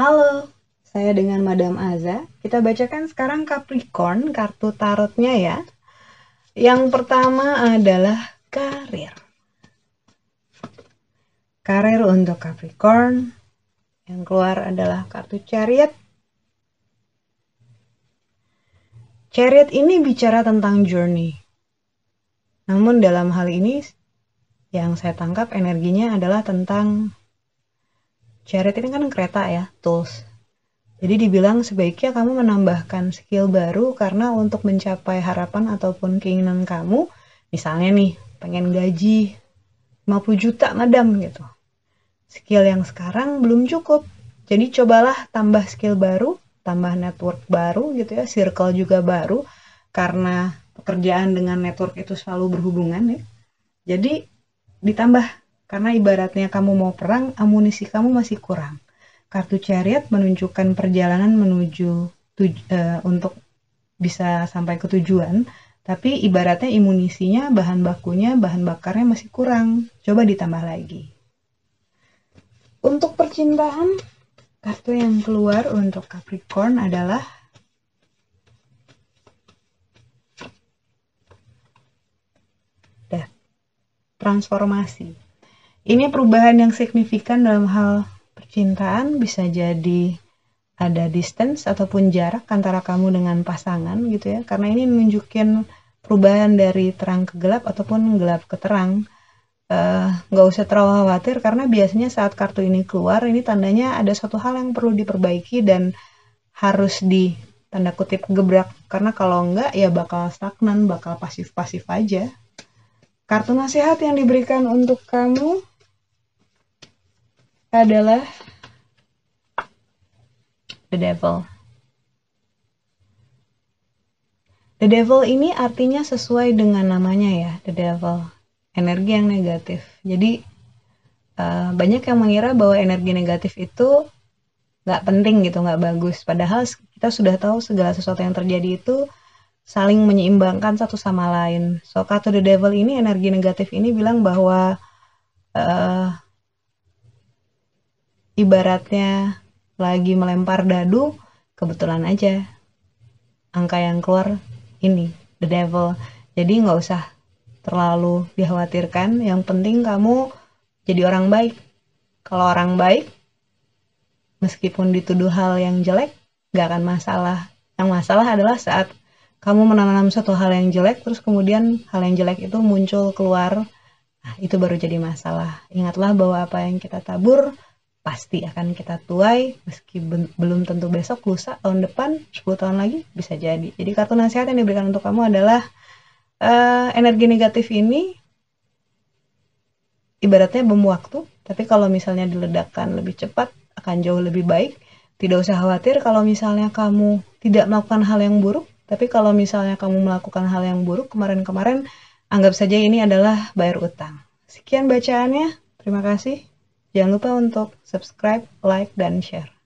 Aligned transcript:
Halo, 0.00 0.46
saya 0.86 1.10
dengan 1.10 1.42
Madam 1.42 1.74
Aza. 1.74 2.24
Kita 2.40 2.62
bacakan 2.62 3.10
sekarang 3.10 3.42
Capricorn, 3.44 4.30
kartu 4.30 4.70
tarotnya 4.70 5.34
ya. 5.34 5.58
Yang 6.54 6.94
pertama 6.94 7.66
adalah 7.66 8.38
karir. 8.48 9.10
Karir 11.66 12.06
untuk 12.06 12.38
Capricorn. 12.38 13.34
Yang 14.06 14.20
keluar 14.22 14.70
adalah 14.70 15.10
kartu 15.10 15.42
Chariot. 15.42 15.92
Chariot 19.34 19.74
ini 19.74 19.98
bicara 19.98 20.46
tentang 20.46 20.86
journey. 20.86 21.39
Namun 22.70 23.02
dalam 23.02 23.34
hal 23.34 23.50
ini 23.50 23.82
yang 24.70 24.94
saya 24.94 25.18
tangkap 25.18 25.50
energinya 25.50 26.14
adalah 26.14 26.46
tentang 26.46 27.10
Chariot 28.46 28.78
ini 28.78 28.88
kan 28.94 29.04
kereta 29.10 29.42
ya, 29.50 29.74
tools. 29.82 30.22
Jadi 31.02 31.26
dibilang 31.26 31.62
sebaiknya 31.66 32.14
kamu 32.14 32.42
menambahkan 32.42 33.14
skill 33.14 33.50
baru 33.50 33.94
karena 33.94 34.30
untuk 34.34 34.66
mencapai 34.66 35.18
harapan 35.18 35.70
ataupun 35.70 36.18
keinginan 36.18 36.62
kamu, 36.62 37.06
misalnya 37.54 37.90
nih, 37.94 38.18
pengen 38.42 38.74
gaji 38.74 39.34
50 40.06 40.38
juta 40.38 40.74
madam 40.74 41.18
gitu. 41.22 41.46
Skill 42.26 42.66
yang 42.66 42.82
sekarang 42.82 43.38
belum 43.38 43.70
cukup. 43.70 44.06
Jadi 44.50 44.70
cobalah 44.82 45.30
tambah 45.30 45.62
skill 45.70 45.94
baru, 45.94 46.34
tambah 46.66 46.94
network 46.98 47.46
baru 47.46 47.94
gitu 47.98 48.18
ya, 48.18 48.26
circle 48.26 48.74
juga 48.74 48.98
baru 48.98 49.46
karena 49.94 50.58
pekerjaan 50.80 51.36
dengan 51.36 51.60
network 51.60 51.94
itu 52.00 52.16
selalu 52.16 52.58
berhubungan 52.58 53.04
ya. 53.14 53.20
Jadi 53.94 54.24
ditambah 54.80 55.26
karena 55.70 55.94
ibaratnya 55.94 56.50
kamu 56.50 56.72
mau 56.74 56.92
perang, 56.96 57.30
amunisi 57.38 57.86
kamu 57.86 58.10
masih 58.10 58.42
kurang. 58.42 58.82
Kartu 59.30 59.62
chariot 59.62 60.10
menunjukkan 60.10 60.74
perjalanan 60.74 61.30
menuju 61.38 62.10
tuj 62.34 62.52
uh, 62.74 62.98
untuk 63.06 63.38
bisa 63.94 64.50
sampai 64.50 64.80
ke 64.80 64.90
tujuan, 64.90 65.46
tapi 65.86 66.18
ibaratnya 66.26 66.72
imunisinya, 66.72 67.54
bahan 67.54 67.86
bakunya, 67.86 68.34
bahan 68.34 68.66
bakarnya 68.66 69.14
masih 69.14 69.30
kurang. 69.30 69.86
Coba 70.02 70.26
ditambah 70.26 70.62
lagi. 70.66 71.06
Untuk 72.80 73.14
percintaan, 73.14 74.00
kartu 74.58 74.96
yang 74.96 75.20
keluar 75.20 75.68
untuk 75.70 76.08
Capricorn 76.08 76.80
adalah 76.80 77.20
transformasi. 84.20 85.16
Ini 85.88 86.12
perubahan 86.12 86.60
yang 86.60 86.76
signifikan 86.76 87.40
dalam 87.40 87.64
hal 87.72 88.04
percintaan 88.36 89.16
bisa 89.16 89.48
jadi 89.48 90.14
ada 90.76 91.08
distance 91.08 91.64
ataupun 91.64 92.12
jarak 92.12 92.44
antara 92.52 92.84
kamu 92.84 93.16
dengan 93.16 93.40
pasangan 93.40 93.96
gitu 94.12 94.36
ya. 94.36 94.40
Karena 94.44 94.68
ini 94.68 94.84
menunjukin 94.84 95.64
perubahan 96.04 96.60
dari 96.60 96.92
terang 96.92 97.24
ke 97.24 97.40
gelap 97.40 97.64
ataupun 97.64 98.20
gelap 98.20 98.44
ke 98.44 98.60
terang. 98.60 99.08
Eh, 99.70 100.08
nggak 100.34 100.46
uh, 100.46 100.50
usah 100.50 100.66
terlalu 100.66 101.06
khawatir 101.06 101.38
karena 101.38 101.70
biasanya 101.70 102.10
saat 102.10 102.34
kartu 102.34 102.58
ini 102.58 102.82
keluar 102.82 103.22
ini 103.22 103.38
tandanya 103.38 103.94
ada 104.02 104.10
suatu 104.10 104.34
hal 104.34 104.58
yang 104.58 104.74
perlu 104.74 104.98
diperbaiki 104.98 105.62
dan 105.62 105.94
harus 106.58 106.98
di 107.06 107.38
tanda 107.70 107.94
kutip 107.94 108.26
gebrak 108.26 108.66
karena 108.90 109.14
kalau 109.14 109.46
enggak 109.46 109.70
ya 109.78 109.86
bakal 109.94 110.26
stagnan 110.34 110.90
bakal 110.90 111.14
pasif-pasif 111.22 111.86
aja 111.86 112.26
kartu 113.30 113.54
nasihat 113.54 113.94
yang 114.02 114.18
diberikan 114.18 114.66
untuk 114.66 115.06
kamu 115.06 115.62
adalah 117.70 118.26
the 120.90 120.98
devil. 120.98 121.46
The 124.82 124.90
devil 124.90 125.22
ini 125.22 125.54
artinya 125.54 126.02
sesuai 126.02 126.58
dengan 126.58 126.90
namanya 126.90 127.30
ya, 127.30 127.52
the 127.62 127.70
devil. 127.70 128.26
Energi 128.74 129.14
yang 129.14 129.30
negatif. 129.30 129.86
Jadi 130.02 130.42
uh, 131.38 131.70
banyak 131.70 132.02
yang 132.02 132.18
mengira 132.18 132.50
bahwa 132.50 132.74
energi 132.74 133.14
negatif 133.14 133.54
itu 133.62 134.10
nggak 134.82 135.06
penting 135.06 135.46
gitu, 135.46 135.62
nggak 135.62 135.78
bagus. 135.78 136.26
Padahal 136.26 136.66
kita 136.66 137.14
sudah 137.14 137.38
tahu 137.38 137.62
segala 137.62 137.94
sesuatu 137.94 138.26
yang 138.26 138.34
terjadi 138.34 138.74
itu 138.74 139.06
saling 139.70 140.02
menyeimbangkan 140.02 140.74
satu 140.74 140.98
sama 140.98 141.30
lain. 141.30 141.78
So 141.86 142.02
kata 142.02 142.34
the 142.34 142.42
devil 142.42 142.74
ini 142.74 142.98
energi 142.98 143.30
negatif 143.30 143.70
ini 143.70 143.94
bilang 143.94 144.26
bahwa 144.26 144.82
uh, 145.54 146.10
ibaratnya 148.34 149.38
lagi 149.78 150.18
melempar 150.18 150.66
dadu, 150.66 151.14
kebetulan 151.54 152.02
aja 152.02 152.42
angka 153.54 153.78
yang 153.78 154.02
keluar 154.02 154.42
ini, 154.82 155.14
the 155.38 155.46
devil. 155.46 155.94
Jadi 156.34 156.66
nggak 156.66 156.78
usah 156.82 157.06
terlalu 157.62 158.26
dikhawatirkan, 158.34 159.22
yang 159.22 159.46
penting 159.46 159.86
kamu 159.86 160.34
jadi 160.82 161.06
orang 161.06 161.30
baik. 161.30 161.54
Kalau 162.26 162.50
orang 162.50 162.74
baik, 162.74 163.06
meskipun 164.42 164.90
dituduh 164.90 165.30
hal 165.30 165.62
yang 165.62 165.86
jelek, 165.86 166.10
nggak 166.50 166.66
akan 166.74 166.82
masalah. 166.82 167.38
Yang 167.78 167.88
masalah 167.88 168.26
adalah 168.34 168.58
saat 168.58 168.90
kamu 169.40 169.72
menanam 169.72 170.12
satu 170.12 170.36
hal 170.36 170.52
yang 170.52 170.68
jelek, 170.68 171.00
terus 171.00 171.24
kemudian 171.24 171.80
hal 171.88 172.04
yang 172.04 172.12
jelek 172.12 172.44
itu 172.44 172.60
muncul 172.60 173.16
keluar, 173.16 173.64
nah, 174.20 174.34
itu 174.36 174.60
baru 174.60 174.76
jadi 174.76 175.00
masalah. 175.00 175.64
Ingatlah 175.72 176.12
bahwa 176.12 176.44
apa 176.44 176.68
yang 176.68 176.76
kita 176.76 177.00
tabur, 177.00 177.56
pasti 178.04 178.44
akan 178.44 178.76
kita 178.76 179.00
tuai. 179.04 179.56
Meski 179.64 180.00
belum 180.36 180.68
tentu 180.68 180.92
besok 180.92 181.24
lusa 181.24 181.56
tahun 181.64 181.84
depan 181.88 182.20
10 182.32 182.60
tahun 182.60 182.76
lagi 182.80 183.08
bisa 183.16 183.36
jadi. 183.36 183.72
Jadi 183.72 183.90
kartu 183.96 184.12
nasihat 184.12 184.48
yang 184.52 184.60
diberikan 184.60 184.92
untuk 184.92 185.04
kamu 185.04 185.32
adalah 185.32 185.64
uh, 186.40 186.92
energi 186.92 187.24
negatif 187.24 187.72
ini 187.72 188.12
ibaratnya 190.20 190.68
bom 190.68 190.84
waktu. 190.84 191.24
Tapi 191.44 191.64
kalau 191.64 191.88
misalnya 191.88 192.28
diledakkan 192.28 192.92
lebih 192.92 193.16
cepat 193.16 193.52
akan 193.80 194.04
jauh 194.04 194.20
lebih 194.20 194.44
baik. 194.44 194.76
Tidak 195.20 195.36
usah 195.36 195.60
khawatir 195.60 196.00
kalau 196.00 196.24
misalnya 196.24 196.72
kamu 196.72 197.20
tidak 197.44 197.68
melakukan 197.68 198.00
hal 198.08 198.24
yang 198.24 198.40
buruk 198.40 198.64
tapi 198.90 199.06
kalau 199.06 199.30
misalnya 199.30 199.78
kamu 199.78 200.02
melakukan 200.02 200.50
hal 200.50 200.66
yang 200.66 200.82
buruk 200.82 201.14
kemarin-kemarin 201.14 201.86
anggap 202.26 202.58
saja 202.58 202.74
ini 202.74 203.06
adalah 203.06 203.54
bayar 203.54 203.78
utang. 203.78 204.18
Sekian 204.50 204.90
bacaannya. 204.90 205.54
Terima 205.78 206.02
kasih. 206.02 206.42
Jangan 206.90 207.10
lupa 207.14 207.30
untuk 207.38 207.68
subscribe, 207.86 208.42
like, 208.66 208.90
dan 208.98 209.22
share. 209.22 209.59